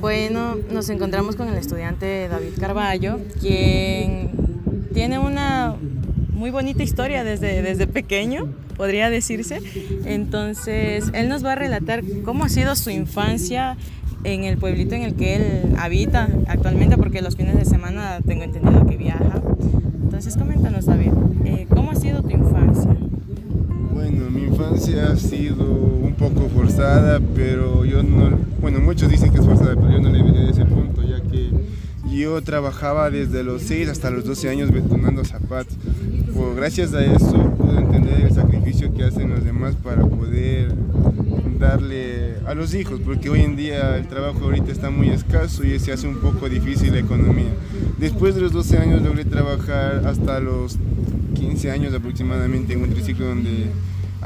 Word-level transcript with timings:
Bueno, 0.00 0.56
nos 0.70 0.88
encontramos 0.90 1.36
con 1.36 1.48
el 1.48 1.56
estudiante 1.56 2.28
David 2.28 2.58
Carballo, 2.60 3.18
quien 3.40 4.30
tiene 4.92 5.18
una 5.18 5.74
muy 6.32 6.50
bonita 6.50 6.82
historia 6.82 7.24
desde, 7.24 7.62
desde 7.62 7.86
pequeño, 7.86 8.52
podría 8.76 9.08
decirse. 9.08 9.60
Entonces, 10.04 11.10
él 11.14 11.28
nos 11.28 11.44
va 11.44 11.52
a 11.52 11.54
relatar 11.54 12.02
cómo 12.24 12.44
ha 12.44 12.48
sido 12.50 12.76
su 12.76 12.90
infancia 12.90 13.76
en 14.24 14.44
el 14.44 14.58
pueblito 14.58 14.94
en 14.94 15.02
el 15.02 15.14
que 15.14 15.36
él 15.36 15.74
habita 15.78 16.28
actualmente, 16.46 16.96
porque 16.96 17.22
los 17.22 17.36
fines 17.36 17.56
de 17.56 17.64
semana 17.64 18.18
tengo 18.26 18.42
entendido 18.42 18.86
que 18.86 18.96
viaja. 18.96 19.40
Entonces, 20.02 20.36
coméntanos, 20.36 20.86
David, 20.86 21.12
eh, 21.44 21.66
¿cómo 21.70 21.92
ha 21.92 21.94
sido 21.94 22.22
tu 22.22 22.30
infancia? 22.30 22.94
Bueno, 23.92 24.30
mi 24.30 24.44
infancia 24.44 25.12
ha 25.12 25.16
sido 25.16 25.95
poco 26.30 26.48
forzada, 26.48 27.20
pero 27.34 27.84
yo 27.84 28.02
no, 28.02 28.36
bueno, 28.60 28.80
muchos 28.80 29.08
dicen 29.08 29.30
que 29.30 29.38
es 29.38 29.44
forzada, 29.44 29.76
pero 29.76 29.92
yo 29.92 30.00
no 30.00 30.10
le 30.10 30.22
venía 30.22 30.40
de 30.40 30.50
ese 30.50 30.64
punto, 30.64 31.02
ya 31.02 31.20
que 31.20 31.50
yo 32.10 32.42
trabajaba 32.42 33.10
desde 33.10 33.44
los 33.44 33.62
6 33.62 33.88
hasta 33.88 34.10
los 34.10 34.24
12 34.24 34.48
años 34.48 34.70
betonando 34.72 35.24
zapatos. 35.24 35.76
Pues 36.34 36.56
gracias 36.56 36.94
a 36.94 37.04
eso 37.04 37.50
pude 37.56 37.78
entender 37.78 38.22
el 38.22 38.34
sacrificio 38.34 38.92
que 38.92 39.04
hacen 39.04 39.30
los 39.30 39.44
demás 39.44 39.74
para 39.76 40.02
poder 40.02 40.74
darle 41.60 42.34
a 42.46 42.54
los 42.54 42.74
hijos, 42.74 43.00
porque 43.04 43.30
hoy 43.30 43.42
en 43.42 43.54
día 43.54 43.96
el 43.96 44.08
trabajo 44.08 44.40
ahorita 44.44 44.72
está 44.72 44.90
muy 44.90 45.10
escaso 45.10 45.64
y 45.64 45.78
se 45.78 45.92
hace 45.92 46.08
un 46.08 46.16
poco 46.16 46.48
difícil 46.48 46.92
la 46.92 46.98
economía. 46.98 47.52
Después 47.98 48.34
de 48.34 48.40
los 48.40 48.52
12 48.52 48.78
años 48.78 49.02
logré 49.02 49.24
trabajar 49.24 50.02
hasta 50.06 50.40
los 50.40 50.76
15 51.34 51.70
años 51.70 51.94
aproximadamente 51.94 52.72
en 52.72 52.82
un 52.82 52.90
triciclo 52.90 53.26
donde 53.26 53.70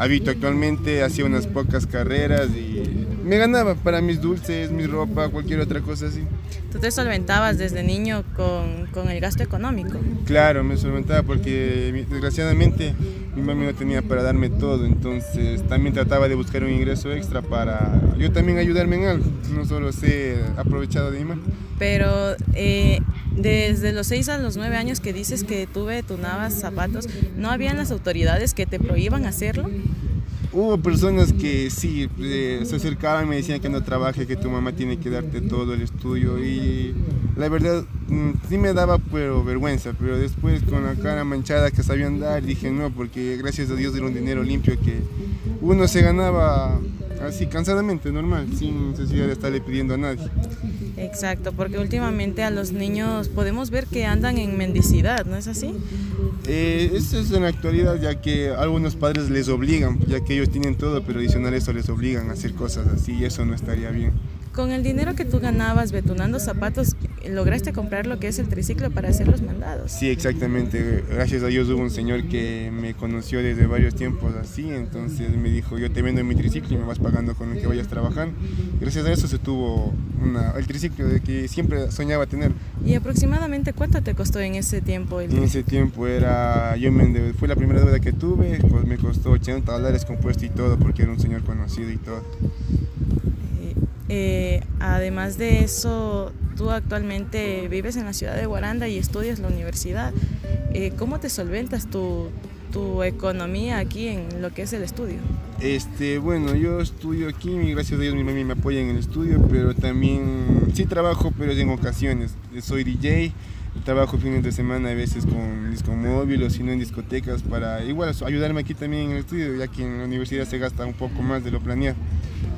habito 0.00 0.30
actualmente, 0.30 1.02
hacía 1.02 1.26
unas 1.26 1.46
pocas 1.46 1.86
carreras 1.86 2.48
y 2.56 3.06
me 3.30 3.38
ganaba 3.38 3.76
para 3.76 4.00
mis 4.00 4.20
dulces, 4.20 4.72
mi 4.72 4.88
ropa, 4.88 5.28
cualquier 5.28 5.60
otra 5.60 5.80
cosa 5.80 6.06
así. 6.06 6.24
¿Tú 6.72 6.80
te 6.80 6.90
solventabas 6.90 7.58
desde 7.58 7.84
niño 7.84 8.24
con, 8.34 8.88
con 8.92 9.08
el 9.08 9.20
gasto 9.20 9.44
económico? 9.44 10.00
Claro, 10.24 10.64
me 10.64 10.76
solventaba 10.76 11.22
porque 11.22 12.04
desgraciadamente 12.10 12.92
mi 13.36 13.42
mami 13.42 13.66
no 13.66 13.72
tenía 13.72 14.02
para 14.02 14.24
darme 14.24 14.50
todo, 14.50 14.84
entonces 14.84 15.62
también 15.68 15.94
trataba 15.94 16.28
de 16.28 16.34
buscar 16.34 16.64
un 16.64 16.70
ingreso 16.70 17.12
extra 17.12 17.40
para 17.40 18.00
yo 18.18 18.32
también 18.32 18.58
ayudarme 18.58 18.96
en 18.96 19.04
algo, 19.04 19.26
no 19.54 19.64
solo 19.64 19.92
ser 19.92 20.44
aprovechado 20.56 21.12
de 21.12 21.20
mi 21.20 21.26
mamá. 21.26 21.42
Pero 21.78 22.34
eh, 22.54 22.98
desde 23.36 23.92
los 23.92 24.08
6 24.08 24.28
a 24.30 24.38
los 24.38 24.56
9 24.56 24.74
años 24.74 24.98
que 24.98 25.12
dices 25.12 25.44
que 25.44 25.68
tuve 25.68 26.02
tunabas 26.02 26.54
zapatos, 26.54 27.06
¿no 27.36 27.48
habían 27.52 27.76
las 27.76 27.92
autoridades 27.92 28.54
que 28.54 28.66
te 28.66 28.80
prohíban 28.80 29.24
hacerlo? 29.24 29.70
Hubo 30.52 30.78
personas 30.78 31.32
que 31.32 31.70
sí, 31.70 32.08
eh, 32.18 32.62
se 32.64 32.76
acercaban 32.76 33.26
y 33.26 33.28
me 33.28 33.36
decían 33.36 33.60
que 33.60 33.68
no 33.68 33.84
trabaje, 33.84 34.26
que 34.26 34.34
tu 34.34 34.50
mamá 34.50 34.72
tiene 34.72 34.98
que 34.98 35.08
darte 35.08 35.40
todo 35.40 35.74
el 35.74 35.82
estudio 35.82 36.44
y 36.44 36.92
la 37.36 37.48
verdad 37.48 37.84
mm, 38.08 38.30
sí 38.48 38.58
me 38.58 38.72
daba 38.72 38.98
pero 38.98 39.44
vergüenza, 39.44 39.92
pero 39.96 40.18
después 40.18 40.62
con 40.64 40.84
la 40.84 40.96
cara 40.96 41.22
manchada 41.22 41.70
que 41.70 41.84
sabía 41.84 42.08
andar 42.08 42.42
dije 42.42 42.68
no, 42.72 42.90
porque 42.90 43.36
gracias 43.36 43.70
a 43.70 43.76
Dios 43.76 43.94
era 43.94 44.06
un 44.06 44.14
dinero 44.14 44.42
limpio 44.42 44.76
que 44.80 44.98
uno 45.60 45.86
se 45.86 46.02
ganaba 46.02 46.80
así 47.26 47.46
cansadamente, 47.46 48.10
normal, 48.10 48.48
sin 48.58 48.90
necesidad 48.90 49.26
de 49.26 49.34
estarle 49.34 49.60
pidiendo 49.60 49.94
a 49.94 49.98
nadie. 49.98 50.28
Exacto, 51.00 51.52
porque 51.52 51.78
últimamente 51.78 52.42
a 52.42 52.50
los 52.50 52.72
niños 52.72 53.28
podemos 53.28 53.70
ver 53.70 53.86
que 53.86 54.04
andan 54.04 54.36
en 54.36 54.56
mendicidad, 54.58 55.24
¿no 55.24 55.36
es 55.36 55.48
así? 55.48 55.74
Eh, 56.46 56.92
eso 56.94 57.18
es 57.18 57.30
en 57.32 57.42
la 57.42 57.48
actualidad, 57.48 57.98
ya 58.00 58.20
que 58.20 58.50
algunos 58.50 58.96
padres 58.96 59.30
les 59.30 59.48
obligan, 59.48 59.98
ya 60.06 60.20
que 60.20 60.34
ellos 60.34 60.50
tienen 60.50 60.76
todo, 60.76 61.02
pero 61.02 61.20
adicional 61.20 61.54
a 61.54 61.56
eso 61.56 61.72
les 61.72 61.88
obligan 61.88 62.28
a 62.28 62.34
hacer 62.34 62.54
cosas 62.54 62.86
así 62.88 63.12
y 63.12 63.24
eso 63.24 63.44
no 63.46 63.54
estaría 63.54 63.90
bien. 63.90 64.12
Con 64.54 64.72
el 64.72 64.82
dinero 64.82 65.14
que 65.14 65.24
tú 65.24 65.38
ganabas 65.38 65.92
betunando 65.92 66.40
zapatos, 66.40 66.96
lograste 67.28 67.72
comprar 67.72 68.06
lo 68.06 68.18
que 68.18 68.28
es 68.28 68.38
el 68.40 68.48
triciclo 68.48 68.90
para 68.90 69.08
hacer 69.08 69.28
los 69.28 69.42
mandados. 69.42 69.92
Sí, 69.92 70.08
exactamente. 70.08 71.04
Gracias 71.08 71.42
a 71.44 71.46
Dios 71.46 71.68
hubo 71.68 71.80
un 71.80 71.90
señor 71.90 72.24
que 72.24 72.72
me 72.72 72.94
conoció 72.94 73.42
desde 73.42 73.66
varios 73.66 73.94
tiempos 73.94 74.34
así, 74.34 74.68
entonces 74.70 75.30
me 75.36 75.50
dijo, 75.50 75.78
yo 75.78 75.90
te 75.92 76.02
vendo 76.02 76.24
mi 76.24 76.34
triciclo 76.34 76.76
y 76.76 76.78
me 76.78 76.84
vas 76.84 76.98
pagando 76.98 77.34
con 77.34 77.52
el 77.52 77.60
que 77.60 77.66
vayas 77.68 77.86
trabajando. 77.86 78.34
Gracias 78.80 79.06
a 79.06 79.12
eso 79.12 79.28
se 79.28 79.38
tuvo 79.38 79.94
una, 80.20 80.52
el 80.52 80.66
triciclo 80.66 81.06
de 81.06 81.20
que 81.20 81.46
siempre 81.46 81.90
soñaba 81.92 82.26
tener. 82.26 82.52
¿Y 82.84 82.94
aproximadamente 82.94 83.72
cuánto 83.72 84.02
te 84.02 84.14
costó 84.14 84.40
en 84.40 84.56
ese 84.56 84.80
tiempo? 84.80 85.20
El 85.20 85.32
en 85.32 85.44
ese 85.44 85.62
tiempo 85.62 86.06
era, 86.08 86.76
yo 86.76 86.90
me 86.90 87.32
fue 87.34 87.46
la 87.46 87.54
primera 87.56 87.80
deuda 87.80 88.00
que 88.00 88.12
tuve, 88.12 88.58
pues 88.68 88.84
me 88.84 88.96
costó 88.96 89.30
80 89.30 89.70
dólares 89.70 90.04
compuesto 90.04 90.44
y 90.44 90.48
todo, 90.48 90.76
porque 90.76 91.02
era 91.02 91.12
un 91.12 91.20
señor 91.20 91.42
conocido 91.44 91.90
y 91.90 91.96
todo. 91.96 92.24
Eh, 94.12 94.64
además 94.80 95.38
de 95.38 95.62
eso, 95.62 96.32
tú 96.56 96.70
actualmente 96.70 97.68
vives 97.68 97.94
en 97.94 98.06
la 98.06 98.12
ciudad 98.12 98.34
de 98.34 98.44
Guaranda 98.44 98.88
y 98.88 98.98
estudias 98.98 99.38
la 99.38 99.46
universidad. 99.46 100.12
Eh, 100.74 100.92
¿Cómo 100.98 101.20
te 101.20 101.28
solventas 101.28 101.86
tu, 101.86 102.28
tu, 102.72 103.04
economía 103.04 103.78
aquí 103.78 104.08
en 104.08 104.42
lo 104.42 104.52
que 104.52 104.62
es 104.62 104.72
el 104.72 104.82
estudio? 104.82 105.18
Este, 105.60 106.18
bueno, 106.18 106.56
yo 106.56 106.80
estudio 106.80 107.28
aquí, 107.28 107.52
gracias 107.70 108.00
a 108.00 108.02
Dios 108.02 108.16
mi 108.16 108.24
mamá 108.24 108.42
me 108.42 108.52
apoya 108.54 108.80
en 108.80 108.88
el 108.88 108.96
estudio, 108.96 109.40
pero 109.48 109.74
también 109.74 110.72
sí 110.74 110.86
trabajo, 110.86 111.32
pero 111.38 111.52
en 111.52 111.68
ocasiones. 111.68 112.34
Soy 112.62 112.82
DJ, 112.82 113.32
trabajo 113.84 114.18
fines 114.18 114.42
de 114.42 114.50
semana 114.50 114.90
a 114.90 114.94
veces 114.94 115.24
con 115.24 115.70
disco 115.70 115.94
móvil 115.94 116.42
o 116.42 116.50
si 116.50 116.64
no 116.64 116.72
en 116.72 116.80
discotecas 116.80 117.42
para 117.42 117.84
igual 117.84 118.12
ayudarme 118.26 118.62
aquí 118.62 118.74
también 118.74 119.04
en 119.04 119.10
el 119.12 119.18
estudio, 119.18 119.54
ya 119.54 119.68
que 119.68 119.84
en 119.84 119.98
la 119.98 120.04
universidad 120.06 120.48
se 120.48 120.58
gasta 120.58 120.84
un 120.84 120.94
poco 120.94 121.22
más 121.22 121.44
de 121.44 121.52
lo 121.52 121.60
planeado. 121.60 121.96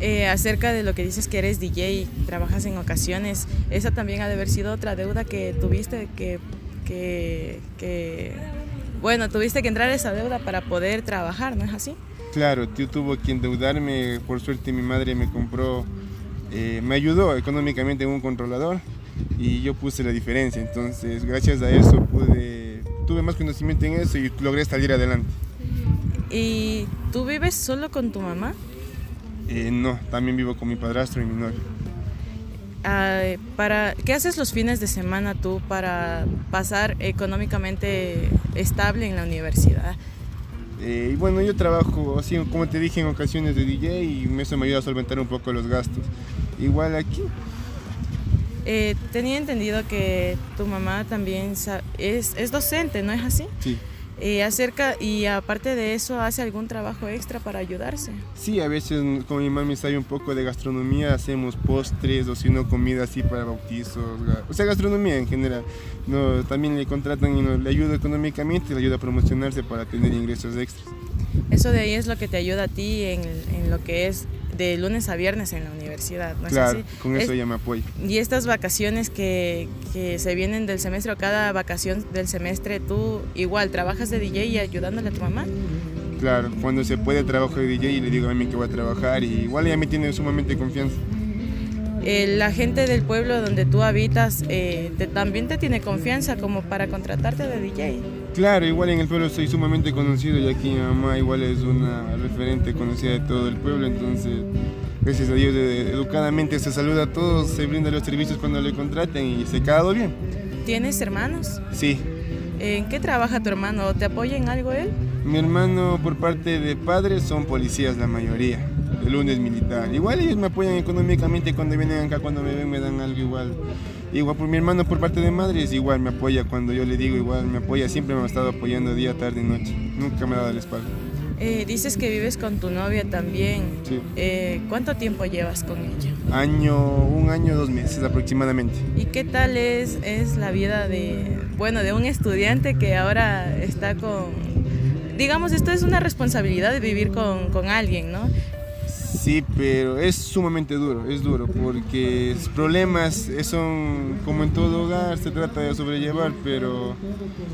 Eh, 0.05 0.27
acerca 0.27 0.73
de 0.73 0.83
lo 0.83 0.97
que 0.97 1.05
dices 1.05 1.29
que 1.29 1.39
eres 1.39 1.61
DJ 1.61 1.93
y 1.93 2.05
trabajas 2.27 2.65
en 2.65 2.77
ocasiones, 2.77 3.47
esa 3.71 3.93
también 3.93 4.21
ha 4.21 4.27
de 4.27 4.35
haber 4.35 4.49
sido 4.49 4.73
otra 4.73 4.97
deuda 4.97 5.23
que 5.23 5.55
tuviste 5.61 6.09
que, 6.17 6.41
que, 6.85 7.61
que, 7.79 8.33
bueno, 9.01 9.29
tuviste 9.29 9.63
que 9.63 9.69
entrar 9.69 9.89
a 9.91 9.95
esa 9.95 10.11
deuda 10.11 10.41
para 10.41 10.61
poder 10.61 11.03
trabajar, 11.03 11.57
¿no 11.57 11.65
es 11.65 11.73
así? 11.73 11.95
Claro, 12.33 12.67
yo 12.75 12.89
tuve 12.89 13.17
que 13.17 13.31
endeudarme, 13.31 14.19
por 14.27 14.41
suerte 14.41 14.73
mi 14.73 14.83
madre 14.83 15.15
me 15.15 15.31
compró, 15.31 15.85
eh, 16.51 16.81
me 16.83 16.97
ayudó 16.97 17.37
económicamente 17.37 18.03
en 18.03 18.11
un 18.11 18.21
controlador 18.21 18.81
y 19.39 19.63
yo 19.63 19.73
puse 19.75 20.03
la 20.03 20.11
diferencia, 20.11 20.61
entonces 20.61 21.25
gracias 21.25 21.63
a 21.63 21.71
eso 21.71 22.05
pude, 22.07 22.83
tuve 23.07 23.23
más 23.23 23.37
conocimiento 23.37 23.85
en 23.85 24.01
eso 24.01 24.19
y 24.19 24.33
logré 24.41 24.65
salir 24.65 24.93
adelante. 24.93 25.29
¿Y 26.29 26.87
tú 27.13 27.25
vives 27.25 27.55
solo 27.55 27.89
con 27.93 28.11
tu 28.11 28.21
mamá? 28.21 28.53
Eh, 29.55 29.71
no, 29.71 30.01
también 30.11 30.35
vivo 30.35 30.57
con 30.57 30.67
mi 30.67 30.77
padrastro 30.77 31.21
y 31.21 31.27
mi 31.27 31.35
novio. 31.35 31.61
para, 33.55 33.95
¿Qué 34.05 34.15
haces 34.15 34.39
los 34.39 34.51
fines 34.53 34.81
de 34.81 34.87
semana 34.87 35.35
tú 35.35 35.61
para 35.69 36.25
pasar 36.51 36.97
económicamente 37.01 38.31
estable 38.55 39.07
en 39.07 39.17
la 39.17 39.25
universidad? 39.25 39.95
Eh, 40.81 41.15
bueno, 41.19 41.43
yo 41.43 41.55
trabajo, 41.55 42.19
así 42.19 42.37
como 42.51 42.67
te 42.67 42.81
dije, 42.81 43.03
en 43.03 43.09
ocasiones 43.09 43.55
de 43.55 43.67
DJ 43.67 44.05
y 44.05 44.41
eso 44.41 44.57
me 44.57 44.67
ayuda 44.67 44.79
a 44.79 44.83
solventar 44.83 45.21
un 45.21 45.27
poco 45.27 45.53
los 45.53 45.67
gastos. 45.67 46.03
Igual 46.59 46.97
aquí. 46.97 47.23
Eh, 48.65 48.95
tenía 49.13 49.37
entendido 49.37 49.87
que 49.87 50.39
tu 50.57 50.67
mamá 50.67 51.05
también 51.05 51.53
es, 51.99 52.35
es 52.37 52.51
docente, 52.51 53.03
¿no 53.03 53.13
es 53.13 53.23
así? 53.23 53.45
Sí. 53.61 53.77
Eh, 54.25 54.45
acerca 54.45 54.95
y 55.01 55.27
aparte 55.27 55.75
de 55.75 55.95
eso 55.95 56.21
hace 56.21 56.43
algún 56.43 56.69
trabajo 56.69 57.09
extra 57.09 57.41
para 57.41 57.59
ayudarse. 57.59 58.13
Sí, 58.37 58.61
a 58.61 58.69
veces 58.69 59.03
con 59.25 59.43
mi 59.43 59.51
mami 59.51 59.75
sabe 59.75 59.99
un 59.99 60.05
poco 60.05 60.37
de 60.37 60.45
gastronomía, 60.45 61.13
hacemos 61.13 61.57
postres 61.57 62.29
o 62.29 62.37
si 62.37 62.49
no 62.49 62.69
comida 62.69 63.03
así 63.03 63.25
para 63.25 63.43
bautizos, 63.43 64.21
o 64.49 64.55
sea, 64.55 64.65
gastronomía 64.65 65.17
en 65.17 65.27
general. 65.27 65.65
No, 66.07 66.45
también 66.45 66.79
le 66.79 66.87
contratan 66.87 67.37
y 67.37 67.43
le 67.43 67.69
ayuda 67.69 67.97
económicamente, 67.97 68.75
le 68.75 68.79
ayuda 68.79 68.95
a 68.95 68.99
promocionarse 68.99 69.65
para 69.65 69.87
tener 69.87 70.15
ingresos 70.15 70.57
extras. 70.57 70.87
Eso 71.51 71.73
de 71.73 71.81
ahí 71.81 71.95
es 71.95 72.07
lo 72.07 72.17
que 72.17 72.29
te 72.29 72.37
ayuda 72.37 72.65
a 72.65 72.69
ti 72.69 73.03
en, 73.03 73.23
en 73.23 73.71
lo 73.71 73.83
que 73.83 74.07
es 74.07 74.29
de 74.57 74.77
lunes 74.77 75.09
a 75.09 75.17
viernes 75.17 75.53
en 75.53 75.65
la 75.65 75.71
universidad. 75.71 76.37
¿no 76.37 76.49
claro, 76.49 76.83
con 77.03 77.17
eso 77.17 77.35
ya 77.35 77.47
me 77.47 77.55
apoyo. 77.55 77.83
Y 78.07 78.19
estas 78.19 78.47
vacaciones 78.47 79.11
que, 79.11 79.69
que, 79.93 80.19
se 80.19 80.35
vienen 80.35 80.67
del 80.67 80.79
semestre 80.79 81.13
o 81.13 81.17
cada 81.17 81.53
vacación 81.53 82.05
del 82.13 82.29
semestre, 82.29 82.81
tú 82.81 83.21
igual 83.35 83.71
trabajas 83.71 84.11
de 84.11 84.19
DJ 84.19 84.47
y 84.47 84.59
ayudándole 84.59 85.09
a 85.09 85.13
tu 85.13 85.21
mamá. 85.21 85.47
Claro, 86.21 86.53
cuando 86.61 86.85
se 86.85 86.99
puede 86.99 87.25
trabajo 87.25 87.57
de 87.57 87.67
DJ 87.67 87.91
y 87.91 88.01
le 88.01 88.11
digo 88.11 88.29
a 88.29 88.35
mí 88.35 88.47
que 88.47 88.55
voy 88.55 88.69
a 88.69 88.71
trabajar 88.71 89.25
y 89.25 89.43
igual 89.43 89.67
ella 89.67 89.77
me 89.77 89.87
tiene 89.87 90.13
sumamente 90.13 90.57
confianza. 90.57 90.95
Eh, 92.05 92.35
la 92.37 92.53
gente 92.53 92.87
del 92.87 93.03
pueblo 93.03 93.41
donde 93.41 93.65
tú 93.65 93.83
habitas 93.83 94.43
eh, 94.49 94.93
te, 94.99 95.07
también 95.07 95.47
te 95.47 95.57
tiene 95.57 95.81
confianza 95.81 96.37
como 96.37 96.63
para 96.63 96.89
contratarte 96.89 97.47
de 97.47 97.61
DJ. 97.61 98.01
Claro, 98.35 98.65
igual 98.65 98.89
en 98.89 99.01
el 99.01 99.09
pueblo 99.09 99.29
soy 99.29 99.47
sumamente 99.47 99.93
conocido 99.93 100.39
y 100.39 100.49
aquí 100.49 100.71
mi 100.71 100.79
mamá 100.79 101.19
igual 101.19 101.43
es 101.43 101.61
una 101.61 102.17
referente 102.17 102.73
conocida 102.73 103.13
de 103.13 103.21
todo 103.21 103.47
el 103.47 103.57
pueblo, 103.57 103.87
entonces 103.87 104.33
gracias 105.03 105.29
a 105.29 105.35
Dios 105.35 105.55
educadamente 105.55 106.59
se 106.59 106.73
saluda 106.73 107.03
a 107.03 107.07
todos, 107.07 107.51
se 107.51 107.67
brinda 107.67 107.91
los 107.91 108.03
servicios 108.03 108.39
cuando 108.39 108.61
le 108.63 108.73
contraten 108.73 109.27
y 109.27 109.45
se 109.45 109.63
quedado 109.63 109.93
bien. 109.93 110.15
¿Tienes 110.65 111.01
hermanos? 111.03 111.61
Sí. 111.73 112.01
¿En 112.59 112.89
qué 112.89 113.01
trabaja 113.01 113.43
tu 113.43 113.51
hermano? 113.51 113.93
¿Te 113.93 114.07
apoya 114.07 114.37
en 114.37 114.49
algo 114.49 114.73
él? 114.73 114.89
Mi 115.25 115.39
hermano 115.39 116.01
por 116.03 116.17
parte 116.17 116.59
de 116.59 116.75
padres 116.75 117.25
son 117.25 117.45
policías 117.45 117.99
la 117.99 118.07
mayoría. 118.07 118.67
De 119.05 119.11
lunes 119.11 119.39
militar. 119.39 119.93
Igual 119.95 120.21
ellos 120.21 120.37
me 120.37 120.47
apoyan 120.47 120.75
económicamente 120.75 121.55
cuando 121.55 121.77
vienen 121.77 122.07
acá, 122.07 122.19
cuando 122.19 122.43
me 122.43 122.55
ven 122.55 122.71
me 122.71 122.81
dan 122.81 123.01
algo 123.01 123.19
igual. 123.19 123.53
Igual 124.13 124.37
por 124.37 124.49
mi 124.49 124.57
hermano 124.57 124.85
por 124.85 125.01
parte 125.01 125.21
de 125.21 125.31
madre 125.31 125.63
es 125.63 125.73
igual, 125.73 126.01
me 126.01 126.11
apoya 126.11 126.45
cuando 126.45 126.73
yo 126.73 126.85
le 126.85 126.97
digo 126.97 127.17
igual, 127.17 127.47
me 127.47 127.59
apoya, 127.59 127.89
siempre 127.89 128.15
me 128.15 128.23
ha 128.23 128.27
estado 128.27 128.51
apoyando 128.51 128.95
día, 128.95 129.15
tarde 129.15 129.41
y 129.41 129.45
noche. 129.45 129.75
Nunca 129.97 130.27
me 130.27 130.37
ha 130.37 130.41
dado 130.41 130.53
la 130.53 130.61
espalda. 130.61 130.89
Eh, 131.41 131.65
dices 131.67 131.97
que 131.97 132.09
vives 132.09 132.37
con 132.37 132.59
tu 132.59 132.71
novia 132.71 133.03
también. 133.03 133.63
Sí. 133.83 134.01
Eh, 134.15 134.61
¿Cuánto 134.69 134.95
tiempo 134.95 135.25
llevas 135.25 135.65
con 135.65 135.79
ella? 135.79 136.13
Año, 136.31 136.95
un 136.95 137.31
año, 137.31 137.57
dos 137.57 137.69
meses 137.69 138.05
aproximadamente. 138.05 138.75
¿Y 138.97 139.07
qué 139.07 139.25
tal 139.25 139.57
es, 139.57 139.99
es 140.05 140.37
la 140.37 140.53
vida 140.53 140.87
de, 140.87 141.37
bueno, 141.57 141.83
de 141.83 141.93
un 141.95 142.05
estudiante 142.05 142.77
que 142.79 142.95
ahora 142.95 143.57
está 143.57 143.97
con, 143.97 144.27
digamos, 145.19 145.51
esto 145.51 145.73
es 145.73 145.83
una 145.83 145.99
responsabilidad 145.99 146.71
de 146.71 146.79
vivir 146.79 147.11
con, 147.11 147.49
con 147.49 147.67
alguien, 147.67 148.13
¿no? 148.13 148.29
Sí, 149.13 149.45
pero 149.57 149.99
es 149.99 150.17
sumamente 150.17 150.75
duro, 150.75 151.09
es 151.09 151.23
duro, 151.23 151.47
porque 151.47 152.35
los 152.35 152.49
problemas 152.49 153.29
son 153.43 154.19
como 154.25 154.43
en 154.43 154.51
todo 154.51 154.85
hogar, 154.85 155.19
se 155.19 155.31
trata 155.31 155.61
de 155.61 155.75
sobrellevar, 155.75 156.33
pero 156.43 156.97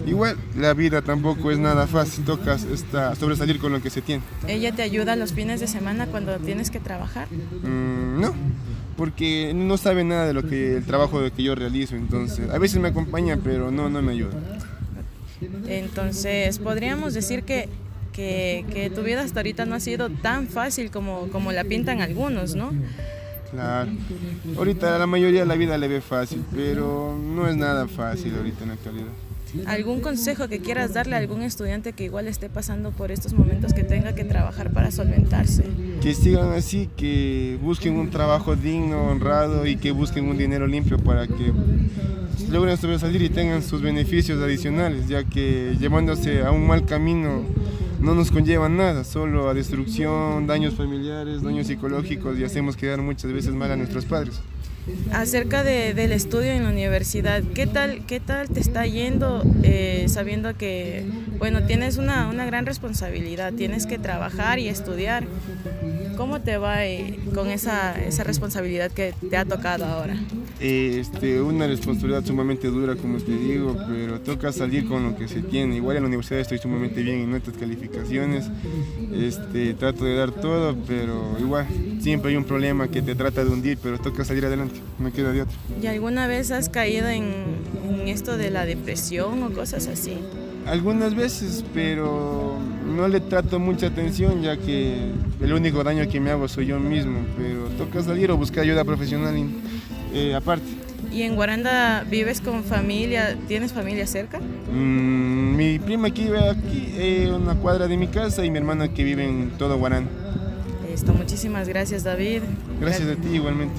igual 0.06 0.36
la 0.56 0.72
vida 0.74 1.02
tampoco 1.02 1.50
es 1.50 1.58
nada 1.58 1.86
fácil, 1.86 2.24
tocas 2.24 2.64
esta, 2.64 3.14
sobresalir 3.16 3.58
con 3.58 3.72
lo 3.72 3.82
que 3.82 3.90
se 3.90 4.02
tiene. 4.02 4.22
¿Ella 4.46 4.72
te 4.72 4.82
ayuda 4.82 5.16
los 5.16 5.32
fines 5.32 5.60
de 5.60 5.66
semana 5.66 6.06
cuando 6.06 6.38
tienes 6.38 6.70
que 6.70 6.80
trabajar? 6.80 7.28
Mm, 7.62 8.20
no, 8.20 8.34
porque 8.96 9.52
no 9.54 9.76
sabe 9.76 10.04
nada 10.04 10.26
de 10.26 10.34
lo 10.34 10.48
que 10.48 10.76
el 10.76 10.84
trabajo 10.84 11.20
que 11.36 11.42
yo 11.42 11.54
realizo, 11.54 11.96
entonces 11.96 12.48
a 12.50 12.58
veces 12.58 12.80
me 12.80 12.88
acompaña, 12.88 13.38
pero 13.42 13.70
no, 13.70 13.90
no 13.90 14.00
me 14.00 14.12
ayuda. 14.12 14.34
Entonces, 15.66 16.58
podríamos 16.58 17.14
decir 17.14 17.44
que 17.44 17.68
que, 18.18 18.92
tu 18.94 19.02
vida 19.02 19.22
hasta 19.22 19.40
ahorita 19.40 19.64
no 19.64 19.74
ha 19.74 19.80
sido 19.80 20.10
tan 20.10 20.48
fácil 20.48 20.90
como, 20.90 21.28
como 21.28 21.52
la 21.52 21.64
pintan 21.64 22.00
algunos, 22.00 22.56
¿no? 22.56 22.72
Claro. 23.50 23.90
Ahorita 24.56 24.98
la 24.98 25.06
mayoría 25.06 25.40
de 25.40 25.46
la 25.46 25.54
vida 25.54 25.78
le 25.78 25.88
ve 25.88 26.00
fácil, 26.00 26.44
pero 26.54 27.16
no 27.16 27.48
es 27.48 27.56
nada 27.56 27.86
fácil 27.86 28.34
ahorita 28.34 28.62
en 28.62 28.68
la 28.68 28.74
actualidad. 28.74 29.12
¿Algún 29.66 30.00
consejo 30.00 30.48
que 30.48 30.58
quieras 30.58 30.92
darle 30.92 31.14
a 31.14 31.18
algún 31.18 31.42
estudiante 31.42 31.94
que 31.94 32.04
igual 32.04 32.28
esté 32.28 32.50
pasando 32.50 32.90
por 32.90 33.10
estos 33.10 33.32
momentos 33.32 33.72
que 33.72 33.82
tenga 33.82 34.14
que 34.14 34.24
trabajar 34.24 34.72
para 34.72 34.90
solventarse? 34.90 35.64
Que 36.02 36.12
sigan 36.12 36.52
así, 36.52 36.90
que 36.96 37.56
busquen 37.62 37.96
un 37.96 38.10
trabajo 38.10 38.56
digno, 38.56 39.04
honrado 39.04 39.64
y 39.66 39.76
que 39.76 39.90
busquen 39.92 40.26
un 40.26 40.36
dinero 40.36 40.66
limpio 40.66 40.98
para 40.98 41.26
que 41.26 41.52
logren 42.50 42.76
sobresalir 42.76 43.22
y 43.22 43.30
tengan 43.30 43.62
sus 43.62 43.80
beneficios 43.80 44.42
adicionales, 44.42 45.08
ya 45.08 45.24
que 45.24 45.76
llevándose 45.80 46.42
a 46.42 46.50
un 46.50 46.66
mal 46.66 46.84
camino 46.84 47.42
no 48.00 48.14
nos 48.14 48.30
conllevan 48.30 48.76
nada, 48.76 49.04
solo 49.04 49.48
a 49.48 49.54
destrucción, 49.54 50.46
daños 50.46 50.74
familiares, 50.74 51.42
daños 51.42 51.66
psicológicos 51.66 52.38
y 52.38 52.44
hacemos 52.44 52.76
quedar 52.76 53.02
muchas 53.02 53.32
veces 53.32 53.52
mal 53.54 53.70
a 53.72 53.76
nuestros 53.76 54.04
padres. 54.04 54.40
Acerca 55.12 55.64
del 55.64 56.12
estudio 56.12 56.50
en 56.52 56.64
la 56.64 56.70
universidad, 56.70 57.42
¿qué 57.54 57.66
tal, 57.66 58.06
qué 58.06 58.20
tal 58.20 58.48
te 58.48 58.60
está 58.60 58.86
yendo 58.86 59.42
eh, 59.62 60.06
sabiendo 60.08 60.56
que, 60.56 61.04
bueno, 61.38 61.64
tienes 61.64 61.98
una, 61.98 62.28
una 62.28 62.46
gran 62.46 62.64
responsabilidad, 62.64 63.52
tienes 63.52 63.86
que 63.86 63.98
trabajar 63.98 64.58
y 64.58 64.68
estudiar? 64.68 65.24
¿Cómo 66.16 66.40
te 66.40 66.56
va 66.56 66.86
eh, 66.86 67.18
con 67.34 67.48
esa, 67.48 67.98
esa, 68.00 68.24
responsabilidad 68.24 68.90
que 68.90 69.14
te 69.30 69.36
ha 69.36 69.44
tocado 69.44 69.84
ahora? 69.84 70.16
Este, 70.60 71.40
una 71.40 71.68
responsabilidad 71.68 72.24
sumamente 72.24 72.66
dura, 72.66 72.96
como 72.96 73.18
te 73.18 73.30
digo, 73.30 73.76
pero 73.86 74.20
toca 74.20 74.50
salir 74.52 74.88
con 74.88 75.04
lo 75.04 75.16
que 75.16 75.28
se 75.28 75.40
tiene. 75.40 75.76
Igual 75.76 75.98
en 75.98 76.02
la 76.02 76.08
universidad 76.08 76.40
estoy 76.40 76.58
sumamente 76.58 77.00
bien 77.02 77.20
en 77.20 77.30
nuestras 77.30 77.56
calificaciones, 77.56 78.50
este, 79.14 79.74
trato 79.74 80.04
de 80.04 80.16
dar 80.16 80.32
todo, 80.32 80.76
pero 80.86 81.36
igual 81.38 81.66
siempre 82.00 82.32
hay 82.32 82.36
un 82.36 82.44
problema 82.44 82.88
que 82.88 83.02
te 83.02 83.14
trata 83.14 83.44
de 83.44 83.50
hundir, 83.50 83.78
pero 83.80 83.98
toca 83.98 84.24
salir 84.24 84.44
adelante, 84.46 84.80
no 84.98 85.12
queda 85.12 85.32
de 85.32 85.42
otro. 85.42 85.56
¿Y 85.80 85.86
alguna 85.86 86.26
vez 86.26 86.50
has 86.50 86.68
caído 86.68 87.08
en, 87.08 87.32
en 87.88 88.08
esto 88.08 88.36
de 88.36 88.50
la 88.50 88.66
depresión 88.66 89.40
o 89.44 89.50
cosas 89.52 89.86
así? 89.86 90.18
Algunas 90.66 91.14
veces, 91.14 91.64
pero 91.72 92.58
no 92.84 93.06
le 93.08 93.20
trato 93.20 93.58
mucha 93.58 93.86
atención 93.86 94.42
ya 94.42 94.56
que 94.56 94.96
el 95.40 95.52
único 95.52 95.84
daño 95.84 96.06
que 96.08 96.20
me 96.20 96.30
hago 96.30 96.48
soy 96.48 96.66
yo 96.66 96.80
mismo, 96.80 97.20
pero 97.38 97.68
toca 97.78 98.02
salir 98.02 98.30
o 98.32 98.36
buscar 98.36 98.64
ayuda 98.64 98.84
profesional 98.84 99.36
eh, 100.12 100.34
aparte. 100.34 100.66
¿Y 101.12 101.22
en 101.22 101.36
Guaranda 101.36 102.04
vives 102.08 102.40
con 102.40 102.64
familia? 102.64 103.36
¿Tienes 103.46 103.72
familia 103.72 104.06
cerca? 104.06 104.40
Mm, 104.40 105.56
mi 105.56 105.78
prima 105.78 106.10
que 106.10 106.24
vive 106.24 106.48
aquí, 106.48 106.92
en 106.96 107.34
una 107.34 107.54
cuadra 107.54 107.86
de 107.88 107.96
mi 107.96 108.08
casa, 108.08 108.44
y 108.44 108.50
mi 108.50 108.58
hermana 108.58 108.88
que 108.92 109.04
vive 109.04 109.24
en 109.24 109.50
todo 109.58 109.78
Guaranda. 109.78 110.10
Listo, 110.90 111.12
muchísimas 111.12 111.68
gracias 111.68 112.04
David. 112.04 112.42
Gracias, 112.80 113.06
gracias. 113.06 113.18
a 113.18 113.28
ti 113.28 113.36
igualmente. 113.36 113.76